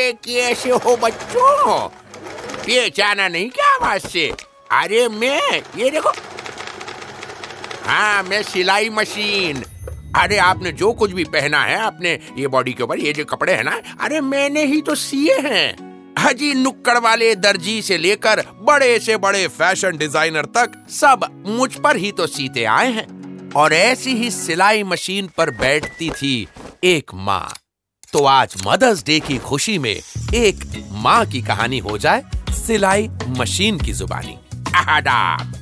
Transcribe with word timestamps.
अरे 0.00 0.12
कैसे 0.24 0.70
हो 0.70 0.96
बच्चों? 0.96 1.88
पहचाना 1.88 3.26
नहीं 3.28 3.48
क्या 3.50 3.66
आवाज़ 3.74 4.06
से? 4.06 4.26
अरे 4.72 5.08
मैं, 5.08 5.62
ये 5.76 5.90
देखो। 5.90 6.12
हाँ 7.84 8.22
मैं 8.22 8.42
सिलाई 8.42 8.88
मशीन। 8.90 9.62
अरे 10.16 10.38
आपने 10.38 10.72
जो 10.72 10.92
कुछ 10.92 11.12
भी 11.12 11.24
पहना 11.24 11.62
है, 11.64 11.76
आपने 11.78 12.18
ये 12.38 12.46
बॉडी 12.46 12.72
के 12.72 12.82
ऊपर, 12.82 12.98
ये 12.98 13.12
जो 13.12 13.24
कपड़े 13.24 13.52
हैं 13.52 13.64
ना, 13.64 13.80
अरे 14.00 14.20
मैंने 14.20 14.64
ही 14.64 14.80
तो 14.80 14.94
सिए 14.94 15.38
हैं। 15.38 16.14
हजी 16.18 16.52
नुक्कड़ 16.54 16.98
वाले 16.98 17.34
दर्जी 17.34 17.80
से 17.82 17.98
लेकर 17.98 18.44
बड़े 18.62 18.98
से 18.98 19.16
बड़े 19.16 19.46
फ़ैशन 19.48 19.96
डिज़ाइनर 19.96 20.44
तक 20.56 20.84
सब 20.90 21.44
मुझ 21.46 21.74
पर 21.74 21.96
ही 21.96 22.12
तो 22.12 22.26
सीते 22.26 22.64
आए 22.64 22.92
हैं। 22.92 23.52
और 23.52 23.72
ऐसी 23.72 24.14
ही 24.14 24.30
सिलाई 24.30 24.82
मशीन 24.82 25.30
पर 25.38 25.50
बैठती 25.50 26.10
थी 26.10 26.48
एक 26.84 27.10
माँ। 27.14 27.48
तो 28.12 28.24
आज 28.24 28.54
मदर्स 28.66 29.04
डे 29.04 29.20
की 29.20 29.38
खुशी 29.38 29.78
में 29.78 30.00
एक 30.34 30.88
माँ 30.92 31.26
की 31.26 31.42
कहानी 31.42 31.78
हो 31.78 31.98
जाए 31.98 32.22
सिलाई 32.50 33.08
मशीन 33.28 33.78
की 33.78 33.92
जुबानी। 33.92 34.38
आदाब। 34.74 35.52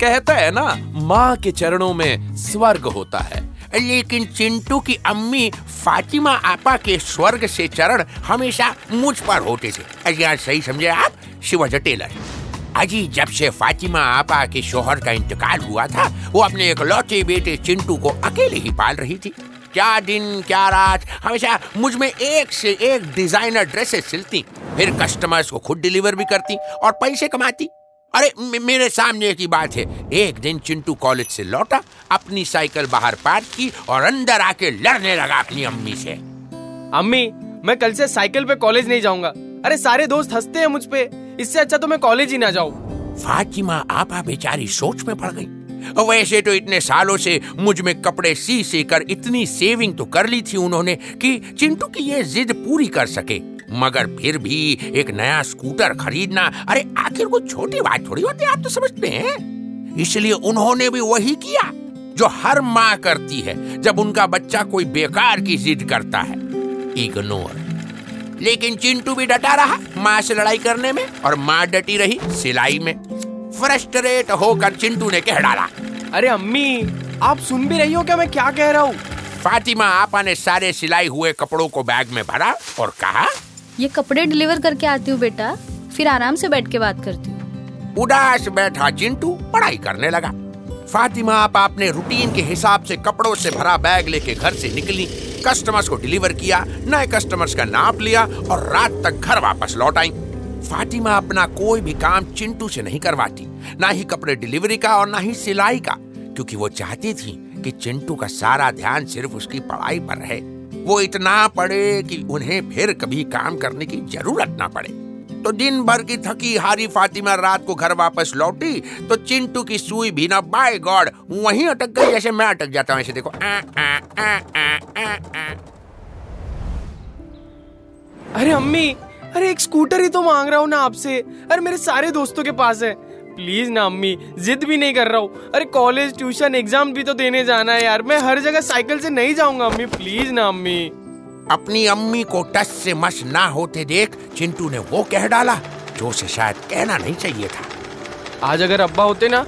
कहता 0.00 0.34
है 0.34 0.50
ना, 0.50 0.76
माँ 0.80 1.36
के 1.36 1.52
चरणों 1.52 1.94
में 1.94 2.36
स्वर्ग 2.36 2.80
होता 2.80 3.18
है। 3.18 3.56
लेकिन 3.88 4.26
चिंटू 4.26 4.80
की 4.80 4.94
अम्मी 4.94 5.50
फातिमा 5.84 6.30
आपा 6.30 6.76
के 6.76 6.98
स्वर्ग 6.98 7.46
से 7.46 7.68
चरण 7.68 8.04
हमेशा 8.04 8.74
मुझ 8.92 9.20
पर 9.20 9.38
होते 9.38 9.72
थे। 9.72 10.22
यार 10.22 10.36
सही 10.36 10.62
समझे 10.62 10.86
आप? 10.86 11.12
शिवाज 11.42 11.74
टेलर। 11.74 12.12
अजी, 12.76 13.08
जब 13.08 13.26
से 13.26 13.50
फातिमा 13.50 14.00
आपा 14.00 14.46
के 14.46 14.62
शोहर 14.62 15.00
का 15.00 15.10
इंतकाल 15.10 15.60
हुआ 15.60 15.86
था, 15.86 16.30
वो 16.32 16.40
अपने 16.40 16.70
इकलौते 16.70 17.22
बेटे 17.22 17.56
चिंटू 17.56 17.96
को 17.96 18.08
अकेले 18.08 18.56
ही 18.56 18.70
पाल 18.70 18.96
रही 18.96 19.14
थी। 19.14 19.32
क्या 19.72 19.98
दिन 20.00 20.42
क्या 20.42 20.68
रात? 20.68 21.06
हमेशा 21.22 21.58
मुझमें 21.76 22.08
एक 22.08 22.52
से 22.52 22.76
एक 22.82 23.06
डिज़ाइनर 23.14 23.64
ड्रेसेस 23.64 24.06
सिलती। 24.06 24.44
फिर 24.76 24.90
कस्टमर्स 25.00 25.50
को 25.50 25.58
खुद 25.58 25.78
डिलीवर 25.78 26.14
भी 26.14 26.24
करती 26.24 26.56
और 26.56 26.92
पैसे 26.92 27.28
कमाती। 27.28 27.68
अरे 28.14 28.58
मेरे 28.58 28.88
सामने 28.88 29.32
की 29.34 29.46
बात 29.46 29.76
है। 29.76 29.84
एक 30.14 30.38
दिन 30.38 30.58
चिंटू 30.58 30.94
कॉलेज 30.94 31.26
से 31.26 31.44
लौटा 31.44 31.80
अपनी 32.12 32.44
साइकिल 32.44 32.86
बाहर 32.86 33.14
पार्क 33.24 33.44
की 33.56 33.70
और 33.88 34.02
अंदर 34.02 34.40
आके 34.40 34.70
लड़ने 34.70 35.16
लगा 35.16 35.38
अपनी 35.38 35.64
अम्मी 35.64 35.94
से। 35.94 36.12
अम्मी 36.98 37.26
मैं 37.64 37.76
कल 37.76 37.92
से 37.92 38.08
साइकिल 38.08 38.44
पे 38.44 38.54
कॉलेज 38.56 38.88
नहीं 38.88 39.00
जाऊँगा। 39.00 39.28
अरे 39.64 39.76
सारे 39.76 40.06
दोस्त 40.06 40.32
हँसते 40.32 40.58
हैं 40.58 40.66
मुझ 40.66 40.84
पे। 40.86 41.08
इससे 41.40 41.60
अच्छा 41.60 41.76
तो 41.76 41.86
मैं 41.86 41.98
कॉलेज 41.98 42.32
ही 42.32 42.38
ना 42.38 42.50
जाऊँ। 42.50 42.72
फातिमा 43.16 43.84
आपा 43.90 44.22
बेचारी 44.22 44.66
सोच 44.70 45.02
में 45.02 45.16
पड़ 45.16 45.32
गई। 45.32 45.46
वैसे 46.00 46.40
तो 46.42 46.52
इतने 46.54 46.80
सालों 46.80 47.16
से 47.16 47.40
मुझमें 47.56 47.94
कपड़े 48.02 48.34
सी 48.34 48.62
सी 48.64 48.82
कर 48.84 49.04
इतनी 49.10 49.44
सेविंग 49.46 49.96
तो 49.96 50.04
कर 50.04 50.26
ली 50.26 50.42
थी 50.42 50.56
उन्होंने 50.56 50.94
कि 51.22 51.38
चिंटू 51.58 51.86
की 51.86 52.04
ये 52.04 52.22
जिद 52.24 52.52
पूरी 52.56 52.86
कर 52.86 53.06
सके। 53.06 53.40
मगर 53.72 54.06
फिर 54.16 54.38
भी 54.38 54.78
एक 54.94 55.10
नया 55.10 55.42
स्कूटर 55.42 55.94
खरीदना, 55.94 56.42
अरे 56.68 56.84
आखिर 56.98 57.26
कोई 57.26 57.48
छोटी 57.48 57.80
बात 57.80 58.08
थोड़ी 58.08 58.22
होती 58.22 58.44
आप 58.44 58.62
तो 58.62 58.68
समझते 58.68 59.08
हैं। 59.08 59.96
इसलिए 59.96 60.32
उन्होंने 60.32 60.90
भी 60.90 61.00
वही 61.00 61.34
किया, 61.34 61.70
जो 62.16 62.26
हर 62.32 62.60
माँ 62.60 62.96
करती 62.96 63.40
है, 63.40 63.54
जब 63.82 63.98
उनका 63.98 64.26
बच्चा 64.26 64.62
कोई 64.62 64.84
बेकार 64.84 65.40
की 65.40 65.56
जिद 65.56 65.88
करता 65.90 66.20
है। 66.20 66.38
इग्नोर 67.04 67.64
लेकिन 68.40 68.76
चिंटू 68.76 69.14
भी 69.14 69.26
डटा 69.26 69.54
रहा, 69.54 69.78
माँ 69.96 70.20
से 70.20 70.34
लड़ाई 70.34 70.58
करने 70.58 70.92
में, 70.92 71.04
और 71.24 71.34
माँ 71.34 71.66
डटी 71.66 71.96
रही 71.96 72.18
सिलाई 72.34 72.78
में। 72.78 72.94
फ्रस्ट्रेट 73.60 74.30
होकर 74.40 74.74
चिंटू 74.74 75.10
ने 75.10 75.20
कह 75.20 75.38
डाला 75.40 75.68
अरे 76.14 76.28
अम्मी 76.28 77.18
आप 77.22 77.38
सुन 77.38 77.66
भी 77.68 77.78
रही 77.78 77.92
हो 77.92 78.02
क्या? 78.02 78.16
मैं 78.16 78.28
क्या 78.30 78.50
कह 78.50 78.70
रहा 78.70 78.82
हूँ? 78.82 78.94
फातिमा 79.42 79.86
आपा 79.86 80.22
ने 80.22 80.34
सारे 80.34 80.72
सिलाई 80.72 81.06
हुए 81.08 81.32
कपड़ों 81.40 81.68
को 81.68 81.82
बैग 81.82 82.10
में 82.12 82.22
भरा 82.24 82.54
और 82.80 82.92
कहा 83.00 83.26
ये 83.80 83.88
कपड़े 83.88 84.24
डिलीवर 84.26 84.60
करके 84.60 84.86
आती 84.86 85.10
हूँ 85.10 85.18
बेटा 85.20 85.54
फिर 85.96 86.08
आराम 86.08 86.34
से 86.34 86.48
बैठ 86.48 86.68
के 86.68 86.78
बात 86.78 87.04
करती 87.04 87.30
हूँ। 87.30 87.94
उदास 87.98 88.48
बैठा 88.48 88.90
चिंटू 88.92 89.32
पढ़ाई 89.52 89.76
करने 89.84 90.10
लगा। 90.10 90.30
फातिमा 90.92 91.34
आप 91.34 91.56
अपने 91.56 91.90
रूटीन 91.90 92.34
के 92.34 92.42
हिसाब 92.42 92.84
से 92.84 92.96
कपड़ों 92.96 93.34
से 93.34 93.50
भरा 93.50 93.76
बैग 93.76 94.08
लेके 94.08 94.34
घर 94.34 94.54
से 94.54 94.68
निकली 94.74 95.06
कस्टमर्स 95.46 95.88
को 95.88 95.96
डिलीवर 95.96 96.32
किया 96.32 96.64
नए 96.66 97.06
कस्टमर्स 97.06 97.54
का 97.54 97.64
नाप 97.64 98.00
लिया 98.00 98.22
और 98.22 98.66
रात 98.74 99.02
तक 99.04 99.20
घर 99.20 99.38
वापस 99.40 99.74
लौट 99.76 99.98
आई। 99.98 100.10
फातिमा 100.64 101.16
अपना 101.16 101.46
कोई 101.46 101.80
भी 101.80 101.92
काम 101.94 102.24
चिंटू 102.32 102.68
से 102.68 102.82
नहीं 102.82 103.00
करवाती 103.00 103.46
ना 103.80 103.88
ही 103.88 104.04
कपड़े 104.04 104.36
डिलीवरी 104.36 104.76
का 104.76 104.96
और 104.96 105.08
ना 105.08 105.18
ही 105.18 105.34
सिलाई 105.34 105.80
का 105.80 105.96
क्योंकि 105.98 106.56
वो 106.56 106.68
चाहती 106.68 107.14
थी 107.14 107.32
कि 107.64 107.70
चिंटू 107.82 108.14
का 108.14 108.26
सारा 108.26 108.70
ध्यान 108.72 109.06
सिर्फ़ 109.06 109.34
उसकी 109.36 109.60
पढ़ाई 109.70 110.00
पर 110.00 110.18
रहे 110.18 110.40
वो 110.84 111.00
इतना 111.00 111.46
पढ़े 111.48 112.02
कि 112.02 112.22
उन्हें 112.30 112.70
फिर 112.70 112.92
कभी 112.92 113.24
काम 113.32 113.56
करने 113.56 113.86
की 113.86 114.00
ज़रूरत 114.12 114.56
ना 114.60 114.68
पड़े 114.68 114.88
तो 115.44 115.52
दिन 115.52 115.82
भर 115.84 116.02
की 116.02 116.16
थकी 116.18 116.56
हारी 116.56 116.86
फातिमा 116.88 117.34
रात 117.34 117.64
को 117.66 117.74
घर 117.74 117.92
वापस 117.92 118.32
लौटी 118.36 118.80
तो 119.08 119.16
चिंटू 119.16 119.62
की 119.64 119.78
सुई 119.78 120.10
भी 120.10 120.28
ना 120.28 120.40
बाय 120.54 120.78
गॉड 120.78 121.10
वहीं 121.30 121.66
अटक 121.66 121.90
गई 121.98 122.10
जैसे 122.12 122.30
मैं 122.30 122.46
अटक 122.46 122.70
जाता 122.70 122.94
हूँ 122.94 123.00
ऐसे 123.00 123.12
देखो 123.12 123.30
आ, 123.30 123.34
आ, 123.34 123.98
आ, 124.18 124.38
आ, 124.56 124.78
आ, 124.98 125.12
आ। 125.36 125.54
अरे 128.34 128.50
अम्मी 128.52 128.96
अरे 129.34 129.50
एक 129.50 129.60
स्कूटर 129.60 130.00
ही 130.00 130.08
तो 130.08 130.22
मांग 130.22 130.48
रहा 130.48 130.58
हूँ 130.60 130.68
ना 130.68 130.78
आपसे। 130.78 131.18
अरे 131.50 131.60
मेरे 131.60 131.76
सारे 131.78 132.10
दोस्तों 132.10 132.44
के 132.44 132.52
पास 132.52 132.82
है। 132.82 132.94
प्लीज़ 133.36 133.70
ना 133.70 133.84
अम्मी 133.84 134.16
जिद 134.38 134.64
भी 134.64 134.76
नहीं 134.76 134.94
कर 134.94 135.08
रहा 135.08 135.20
हूँ। 135.20 135.50
अरे 135.54 135.64
कॉलेज 135.64 136.16
ट्यूशन 136.18 136.54
एग्ज़ाम 136.54 136.92
भी 136.92 137.02
तो 137.02 137.14
देने 137.14 137.44
जाना 137.44 137.72
है 137.72 137.84
यार। 137.84 138.02
मैं 138.02 138.18
हर 138.18 138.40
जगह 138.40 138.60
साइकिल 138.62 139.00
से 139.00 139.10
नहीं 139.10 139.34
जाऊँगा 139.34 139.66
अम्मी। 139.66 139.86
प्लीज़ 139.86 140.32
ना 140.32 140.46
अम्मी। 140.48 140.86
अपनी 141.50 141.84
अम्मी 141.86 142.22
को 142.22 142.42
टच 142.54 142.66
से 142.66 142.94
मस 142.94 143.22
ना 143.26 143.44
होते 143.48 143.84
देख 143.84 144.16
चिंटू 144.36 144.70
ने 144.70 144.78
वो 144.80 145.02
कह 145.02 145.26
डाला 145.28 145.60
जो 145.98 146.08
उसे 146.08 146.28
शायद 146.28 146.56
कहना 146.70 146.96
नहीं 146.98 147.14
चाहिए 147.14 147.48
था। 147.48 147.64
आज 148.42 148.62
अगर 148.62 148.80
अब्बा 148.80 149.04
होते 149.04 149.28
ना 149.28 149.42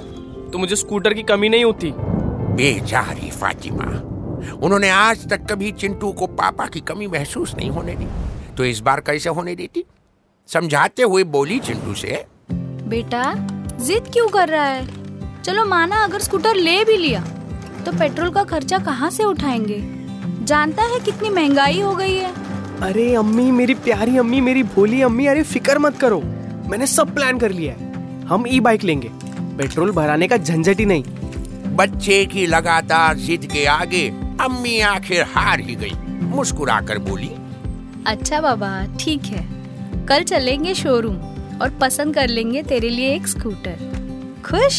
तो 0.52 0.58
मुझे 0.58 0.76
स्कूटर 0.76 1.14
की 1.14 1.22
कमी 1.22 1.48
नहीं 1.48 1.64
होती। 1.64 1.92
बेचारी 2.56 3.30
फातिमा। 3.30 3.84
उन्होंने 4.56 4.90
आज 4.90 5.28
तक 5.30 5.46
कभी 5.50 5.72
चिंटू 5.72 6.12
को 6.12 6.26
पापा 6.26 6.66
की 6.66 6.80
कमी 6.80 7.06
महसूस 7.06 7.54
नहीं 7.54 7.70
होने 7.70 7.94
दी। 7.94 8.06
तो 8.58 8.64
इस 8.64 8.78
बार 8.80 9.00
कैसे 9.00 9.30
होने 9.30 9.54
देती? 9.54 9.84
समझाते 10.48 11.02
हुए 11.02 11.24
बोली 11.26 11.58
चिंटू 11.58 11.94
से 11.94 12.24
बेटा 12.88 13.22
जिद 13.78 14.08
क्यों 14.12 14.28
कर 14.28 14.48
रहा 14.48 14.64
है? 14.64 15.42
चलो 15.42 15.64
माना 15.64 16.02
अगर 16.04 16.20
स्कूटर 16.20 16.54
ले 16.54 16.84
भी 16.84 16.96
लिया 16.96 17.20
तो 17.86 17.92
पेट्रोल 17.92 18.30
का 18.30 18.44
खर्चा 18.44 18.78
कहाँ 18.78 19.10
से 19.10 19.24
उठाएँगे? 19.24 19.78
जानता 20.44 20.82
है 20.84 21.00
कितनी 21.00 21.30
महँगाई 21.30 21.80
हो 21.80 21.94
गई 21.96 22.14
है। 22.14 22.32
अरे 22.82 23.14
अम्मी 23.14 23.50
मेरी 23.50 23.74
प्यारी 23.76 24.18
अम्मी 24.18 24.40
मेरी 24.40 24.62
भोली 24.62 25.02
अम्मी 25.02 25.26
अरे 25.26 25.42
फ़िक्र 25.42 25.78
मत 25.78 25.98
करो। 25.98 26.20
मैंने 26.70 26.86
सब 26.86 27.14
प्लान 27.14 27.38
कर 27.38 27.52
लिया 27.52 27.74
है। 27.74 28.26
हम 28.26 28.44
ई 28.48 28.60
बाइक 28.60 28.84
लेंगे। 28.84 29.10
पेट्रोल 29.56 29.92
भराने 29.92 30.28
का 30.28 30.36
झंझट 30.36 30.80
ही 30.80 30.86
नहीं। 30.86 31.04
बच्चे 31.76 32.24
की 32.26 32.46
लगातार 32.46 33.16
जिद 33.16 33.50
के 33.52 33.64
आगे 33.66 34.08
अम्मी 34.40 34.80
आखिर 34.80 35.22
हार 35.22 35.60
ही 35.60 35.74
गई। 35.74 35.92
मुस्कुराकर 36.26 36.98
बोली 36.98 37.30
अच्छा 38.08 38.40
बाबा, 38.40 38.68
ठीक 39.00 39.24
है। 39.24 39.46
कल 40.06 40.22
चलेंगे 40.22 40.74
शोरूम 40.74 41.16
और 41.62 41.70
पसंद 41.80 42.14
कर 42.14 42.28
लेंगे 42.28 42.62
तेरे 42.62 42.88
लिए 42.88 43.14
एक 43.14 43.26
स्कूटर 43.28 44.42
खुश? 44.46 44.76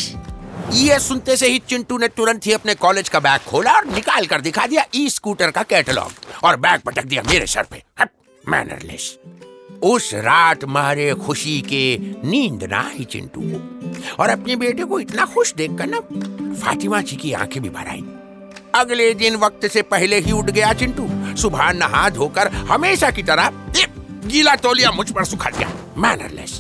ये 0.74 0.98
सुनते 1.00 1.36
से 1.38 1.48
ही 1.48 1.60
चिंटू 1.60 1.98
ने 1.98 2.08
तुरंत 2.08 2.46
ही 2.48 2.54
अपने 2.54 2.76
कॉलेज 2.76 3.10
का 3.10 3.20
बैग 3.20 3.42
खोला 3.42 3.74
और 3.74 3.86
निकाल 3.86 4.26
कर 4.26 4.42
दिखा 4.42 4.66
दिया 4.68 4.86
ई 4.96 5.10
स्कूटर 5.10 5.52
का 5.52 5.64
कैटलॉग 5.64 6.12
और 6.44 6.56
बैग 6.58 6.82
पटक 6.82 7.06
दिया 7.06 7.24
मेरे 7.24 7.46
सर 7.46 7.64
पे। 7.64 7.84
मैनरलेस 8.44 9.18
उस 9.84 10.14
रात 10.14 10.66
मारे 10.66 11.14
खुशी 11.16 11.60
के 11.62 11.98
नींद 12.30 12.64
ना 12.64 12.80
आई 12.80 13.04
चिंटू 13.04 13.42
को। 13.46 14.24
और 14.24 14.30
अपने 14.30 14.56
बेटे 14.56 14.84
को 14.84 15.00
इतना 15.00 15.26
खुश 15.26 15.54
देखकर 15.54 15.88
ना 15.88 16.00
फातिमा 16.56 17.02
जी 17.02 17.16
की 17.16 17.34
आँखें 17.34 17.62
भी 17.64 17.70
भर 17.70 17.88
आई। 17.88 18.04
अगले 18.76 19.14
दिन 19.14 19.36
वक्त 19.36 19.68
से 19.68 19.82
पहले 19.82 20.20
ही 20.20 20.32
उठ 20.32 20.50
गया 20.50 20.74
चिंटू। 20.74 21.08
सुबह 21.42 21.72
नहा 21.74 22.10
धोकर 22.12 22.48
हमेशा 22.70 23.12
की 23.12 23.24
तरह 23.24 23.52
गीला 24.26 24.56
तौलिया 24.58 24.92
मुझ 24.92 25.10
पर 25.12 25.26
सुखा 25.26 25.50
दिया। 25.50 25.70
मैनरलेस 25.98 26.60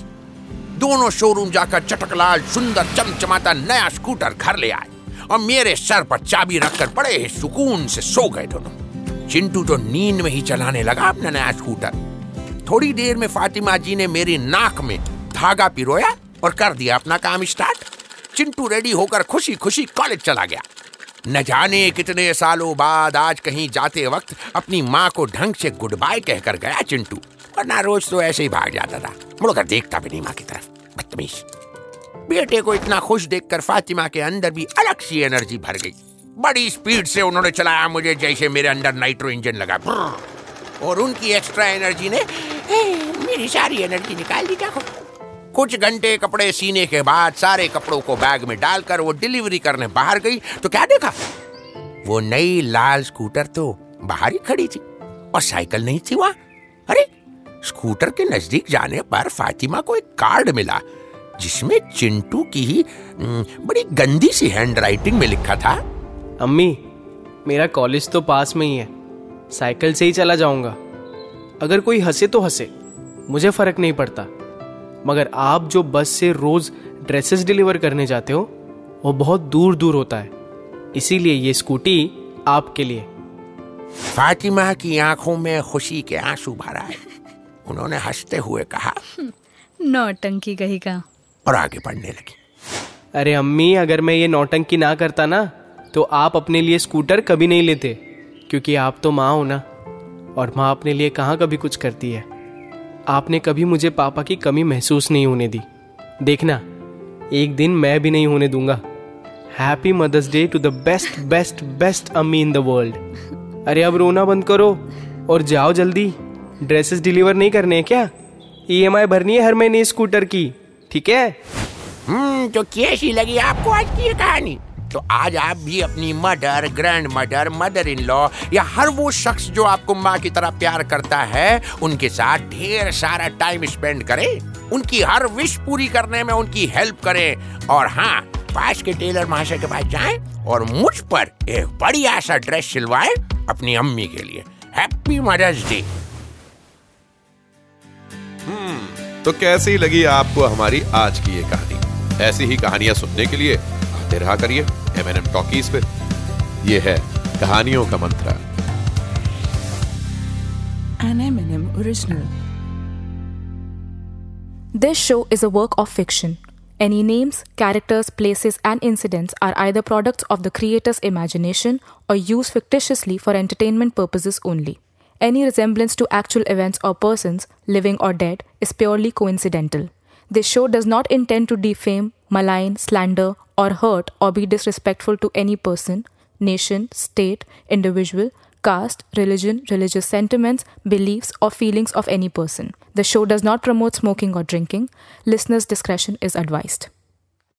दोनों 0.79 1.09
शोरूम 1.11 1.49
जाकर 1.51 1.83
चटकलाल, 1.83 2.41
सुंदर, 2.43 2.85
चमचमाता 2.95 3.53
नया 3.53 3.89
स्कूटर 3.89 4.33
घर 4.33 4.57
ले 4.57 4.69
आए 4.71 4.87
और 5.31 5.39
मेरे 5.39 5.75
सर 5.75 6.03
पर 6.03 6.19
चाबी 6.19 6.59
रखकर 6.59 6.87
बड़े 6.87 7.17
ही 7.17 7.27
सुकून 7.29 7.87
से 7.87 8.01
सो 8.01 8.27
गए 8.29 8.45
दोनों। 8.47 9.27
चिंटू 9.27 9.63
तो 9.63 9.77
नींद 9.77 10.21
में 10.21 10.29
ही 10.31 10.41
चलाने 10.41 10.83
लगा 10.83 11.07
अपना 11.09 11.29
नया 11.29 11.51
स्कूटर 11.51 12.07
थोड़ी 12.69 12.91
देर 12.93 13.17
में 13.17 13.27
फातिमा 13.27 13.77
जी 13.77 13.95
ने 13.95 14.07
मेरी 14.07 14.37
नाक 14.37 14.81
में 14.81 14.97
धागा 15.33 15.67
पिरोया 15.67 16.15
और 16.43 16.51
कर 16.51 16.73
दिया 16.73 16.95
अपना 16.95 17.17
काम 17.19 17.43
स्टार्ट 17.45 17.85
चिंटू 18.35 18.67
रेडी 18.67 18.91
होकर 18.91 19.23
खुशी 19.23 19.55
खुशी 19.55 19.83
कॉलेज 19.95 20.21
चला 20.21 20.45
गया। 20.45 20.61
न 21.27 21.41
जाने 21.43 21.89
कितने 21.91 22.33
सालों 22.33 22.75
बाद 22.77 23.15
आज 23.15 23.39
कहीं 23.39 23.69
जाते 23.69 24.05
वक्त 24.07 24.35
अपनी 24.55 24.81
माँ 24.81 25.09
को 25.09 25.25
ढंग 25.25 25.55
से 25.55 25.69
गुड 25.69 25.95
बाय 25.95 26.19
कहकर 26.19 26.57
गया 26.57 26.81
चिंटू। 26.81 27.17
वरना 27.57 27.79
रोज 27.79 28.09
तो 28.09 28.21
ऐसे 28.21 28.43
ही 28.43 28.49
भाग 28.49 28.71
जाता 28.73 28.99
था। 28.99 29.13
मुड़कर 29.41 29.63
देखता 29.63 29.99
भी 29.99 30.09
नहीं 30.09 30.21
माँ 30.21 30.33
की 30.33 30.43
तरफ़। 30.43 30.67
बदतमीज। 30.97 31.33
बेटे 32.29 32.61
को 32.61 32.73
इतना 32.73 32.99
खुश 32.99 33.25
देखकर 33.25 33.61
फातिमा 33.61 34.07
के 34.07 34.21
अंदर 34.21 34.51
भी 34.51 34.65
अलग 34.77 34.99
सी 34.99 35.19
एनर्जी 35.19 35.57
भर 35.57 35.77
गई। 35.77 35.93
बड़ी 36.37 36.69
स्पीड 36.69 37.07
से 37.07 37.21
उन्होंने 37.21 37.51
चलाया 37.51 37.87
मुझे 37.87 38.15
जैसे 38.15 38.49
मेरे 38.49 38.67
अंदर 38.67 38.93
नाइट्रो 38.93 39.29
इंजन 39.29 39.55
लगा। 39.55 39.75
और 40.83 40.99
उनकी 40.99 41.31
एक्स्ट्रा 41.31 41.65
एनर्जी 41.65 42.09
ने 42.09 42.23
मेरी 43.25 43.47
सारी 43.47 43.77
एनर्जी 43.77 44.15
निकाल 44.15 44.47
दी 44.47 44.55
क्या 44.55 44.69
कुछ 45.55 45.75
घंटे 45.75 46.15
कपड़े 46.17 46.51
सीने 46.51 46.85
के 46.85 47.01
बाद 47.01 47.33
सारे 47.33 47.67
कपड़ों 47.67 47.99
को 48.01 48.15
बैग 48.15 48.43
में 48.43 48.57
डालकर 48.59 49.01
वो 49.01 49.11
डिलीवरी 49.11 49.59
करने 49.59 49.87
बाहर 49.87 50.19
गई। 50.19 50.39
तो 50.63 50.69
क्या 50.69 50.85
देखा? 50.85 51.13
वो 52.07 52.19
नई 52.19 52.61
लाल 52.61 53.03
स्कूटर 53.03 53.45
तो 53.45 53.71
बाहर 54.03 54.31
ही 54.31 54.37
खड़ी 54.37 54.67
थी 54.67 54.79
और 55.33 55.41
साइकिल 55.41 55.85
नहीं 55.85 55.99
थी 56.11 56.15
वहाँ। 56.15 56.33
अरे, 56.89 57.07
स्कूटर 57.65 58.09
के 58.09 58.23
नज़दीक 58.23 58.65
जाने 58.69 59.01
पर 59.01 59.29
फातिमा 59.29 59.81
को 59.81 59.95
एक 59.95 60.03
कार्ड 60.03 60.49
मिला, 60.49 60.79
जिसमें 61.41 61.79
चिंटू 61.97 62.43
की 62.43 62.63
ही 62.65 62.85
बड़ी 63.19 63.83
गंदी 63.93 64.27
सी 64.27 64.47
हैंड 64.47 64.79
राइटिंग 64.79 65.19
में 65.19 65.27
लिखा 65.27 65.55
था। 65.55 65.73
अम्मी, 66.41 66.77
मेरा 67.47 67.67
कॉलेज 67.67 68.09
तो 68.09 68.21
पास 68.21 68.55
में 68.55 68.67
ही 68.67 68.77
है। 68.77 68.87
साइकिल 69.51 69.93
से 69.93 70.05
ही 70.05 70.11
चला 70.11 70.35
जाऊँगा। 70.35 70.75
अगर 71.61 71.79
कोई 71.79 71.99
हंसे 71.99 72.27
तो 72.27 72.39
हंसे, 72.39 72.69
मुझे 73.29 73.49
फ़र्क 73.49 73.79
नहीं 73.79 73.93
पड़ता। 73.93 74.25
मगर 75.07 75.29
आप 75.33 75.67
जो 75.67 75.83
बस 75.83 76.09
से 76.09 76.31
रोज 76.31 76.71
ड्रेसेस 77.07 77.43
डिलीवर 77.43 77.77
करने 77.77 78.05
जाते 78.05 78.33
हो 78.33 78.41
वो 79.05 79.13
बहुत 79.13 79.41
दूर 79.41 79.75
दूर 79.75 79.95
होता 79.95 80.17
है। 80.17 80.29
इसीलिए 80.95 81.33
ये 81.33 81.53
स्कूटी 81.53 82.11
आपके 82.47 82.83
लिए। 82.83 83.01
फातिमा 84.15 84.73
की 84.73 84.97
आँखों 84.97 85.37
में 85.37 85.61
खुशी 85.63 86.01
के 86.01 86.15
आँसू 86.15 86.53
भर 86.53 86.77
है। 86.77 86.95
उन्होंने 87.67 87.97
हँसते 87.97 88.37
हुए 88.37 88.63
कहा। 88.63 88.93
नौटंकी 89.81 90.55
कही 90.55 90.79
का। 90.79 91.03
और 91.47 91.55
आगे 91.55 91.79
बढ़ने 91.85 92.09
लगी। 92.09 92.35
अरे 93.15 93.33
अम्मी 93.33 93.75
अगर 93.75 94.01
मैं 94.01 94.13
ये 94.13 94.27
नौटंकी 94.27 94.77
ना 94.77 94.95
करता 94.95 95.25
ना 95.25 95.45
तो 95.93 96.01
आप 96.01 96.35
अपने 96.35 96.61
लिए 96.61 96.79
स्कूटर 96.79 97.21
कभी 97.21 97.47
नहीं 97.47 97.63
लेते 97.63 97.93
क्योंकि 98.49 98.75
आप 98.75 98.97
तो 99.03 99.11
माँ 99.11 99.33
हो 99.33 99.43
ना। 99.43 99.55
और 100.37 100.53
माँ 100.57 100.71
अपने 100.71 100.93
लिए 100.93 101.09
कहाँ 101.09 101.37
कभी 101.37 101.57
कुछ 101.57 101.75
करती 101.75 102.11
है? 102.11 102.38
आपने 103.09 103.39
कभी 103.39 103.63
मुझे 103.65 103.89
पापा 103.89 104.23
की 104.23 104.35
कमी 104.35 104.63
महसूस 104.63 105.09
नहीं 105.11 105.25
होने 105.25 105.47
दी। 105.47 105.59
देखना, 106.23 106.55
एक 107.33 107.55
दिन 107.55 107.71
मैं 107.71 107.99
भी 107.99 108.11
नहीं 108.11 108.27
होने 108.27 108.47
दूँगा। 108.47 108.79
Happy 109.59 109.93
mother's 109.93 110.31
day 110.31 110.45
to 110.47 110.59
the 110.59 110.67
best 110.85 111.19
best 111.19 111.63
best 111.79 112.13
अम्मी 112.13 112.41
इन 112.41 112.51
द 112.51 112.57
वर्ल्ड 112.57 113.65
अरे 113.67 113.83
अब 113.83 113.95
रोना 113.95 114.25
बंद 114.25 114.43
करो 114.43 114.69
और 115.29 115.41
जाओ 115.41 115.73
जल्दी। 115.73 116.13
ड्रेसेस 116.63 117.01
डिलीवर 117.01 117.33
नहीं 117.33 117.51
करने 117.51 117.75
हैं 117.75 117.83
क्या? 117.83 118.09
ईएमआई 118.69 119.05
भरनी 119.05 119.37
है 119.37 119.45
हर 119.45 119.53
महीने 119.53 119.83
स्कूटर 119.85 120.25
की। 120.25 120.51
ठीक 120.91 121.09
है? 121.09 121.29
हम्म 122.07 122.47
तो 122.47 122.63
कैसी 122.63 123.11
लगी 123.11 123.37
आपको 123.37 123.69
आज 123.69 123.85
की 123.89 124.07
ये 124.07 124.13
कहानी? 124.13 124.57
तो 124.91 125.03
आज 125.11 125.35
आप 125.35 125.57
भी 125.57 125.79
अपनी 125.81 126.11
mother 126.13 126.67
grandmother 127.13 127.49
mother 127.49 127.87
in 127.87 127.99
law 127.99 128.27
या 128.53 128.63
हर 128.65 128.89
वो 128.89 129.09
शख्स 129.11 129.49
जो 129.49 129.63
आपको 129.63 129.95
माँ 129.95 130.17
की 130.19 130.29
तरह 130.29 130.49
प्यार 130.49 130.83
करता 130.83 131.17
है, 131.23 131.61
उनके 131.81 132.09
साथ 132.09 132.49
ढेर 132.51 132.91
सारा 132.91 133.27
टाइम 133.39 133.65
स्पेंड 133.65 134.03
करें। 134.03 134.39
उनकी 134.71 135.01
हर 135.01 135.25
विश 135.27 135.57
पूरी 135.57 135.87
करने 135.87 136.23
में 136.23 136.33
उनकी 136.33 136.65
हेल्प 136.67 137.03
करें। 137.03 137.67
और 137.67 137.87
हाँ 137.87 138.21
पास 138.55 138.81
के 138.81 138.93
टेलर 138.93 139.25
महाशय 139.25 139.57
के 139.57 139.67
पास 139.67 139.83
जाएँ 139.85 140.17
और 140.47 140.63
मुझ 140.63 140.99
पर 141.13 141.31
एक 141.49 141.77
बढ़िया 141.81 142.19
सा 142.19 142.37
ड्रेस 142.39 142.73
सिलवाएँ 142.73 143.13
अपनी 143.49 143.75
अम्मी 143.75 144.07
के 144.07 144.23
लिए। 144.23 144.43
हैप्पी 144.77 145.19
मदर्स 145.19 145.69
डे 145.69 145.83
तो 149.25 149.31
कैसी 149.31 149.77
लगी 149.77 150.03
आपको 150.09 150.45
हमारी 150.45 150.81
आज 150.95 151.19
की 151.19 151.35
ये 151.35 151.41
कहानी? 151.41 152.23
ऐसी 152.23 152.45
ही 152.45 152.57
कहानियाँ 152.57 152.93
सुनने 152.95 153.25
के 153.25 153.37
लिए 153.37 153.57
आते 154.09 154.17
रहा 154.17 154.35
करिए 154.41 154.61
एम 154.99 155.07
एन 155.09 155.17
एम 155.17 155.25
टॉकीज 155.33 155.69
पे 155.73 155.79
ये 156.69 156.79
है 156.85 156.97
कहानियों 157.39 157.85
का 157.89 157.97
मंत्रा 158.05 158.37
M&M. 161.09 161.61
This 164.83 165.01
show 165.01 165.17
is 165.35 165.43
a 165.47 165.49
work 165.57 165.75
of 165.83 165.91
fiction. 165.97 166.33
Any 166.85 166.99
names, 167.09 167.37
characters, 167.61 168.09
places, 168.21 168.57
and 168.71 168.83
incidents 168.89 169.37
are 169.47 169.51
either 169.65 169.83
products 169.89 170.27
of 170.35 170.43
the 170.47 170.51
creator's 170.59 170.99
imagination 171.09 171.79
or 172.09 172.17
used 172.31 172.55
fictitiously 172.57 173.17
for 173.25 173.35
entertainment 173.41 173.95
purposes 174.01 174.41
only. 174.53 174.75
Any 175.29 175.45
resemblance 175.49 175.97
to 176.01 176.09
actual 176.21 176.47
events 176.55 176.83
or 176.89 176.93
persons, 177.07 177.47
living 177.77 178.01
or 178.09 178.13
dead, 178.25 178.43
is 178.67 178.75
purely 178.83 179.13
coincidental. 179.23 179.89
This 180.39 180.55
show 180.55 180.67
does 180.77 180.89
not 180.95 181.13
intend 181.19 181.53
to 181.53 181.61
defame, 181.67 182.11
malign, 182.39 182.75
slander, 182.87 183.29
or 183.59 183.69
hurt 183.83 184.11
or 184.21 184.31
be 184.31 184.45
disrespectful 184.45 185.17
to 185.17 185.31
any 185.35 185.55
person, 185.55 186.05
nation, 186.39 186.89
state, 186.93 187.45
individual, 187.69 188.31
caste, 188.63 189.03
religion, 189.17 189.63
religious 189.69 190.05
sentiments, 190.05 190.65
beliefs, 190.87 191.31
or 191.41 191.51
feelings 191.51 191.91
of 191.91 192.07
any 192.07 192.29
person. 192.29 192.73
The 192.95 193.03
show 193.03 193.25
does 193.25 193.43
not 193.43 193.63
promote 193.63 193.95
smoking 193.95 194.35
or 194.35 194.43
drinking. 194.43 194.89
Listeners' 195.25 195.65
discretion 195.65 196.17
is 196.21 196.35
advised. 196.35 196.87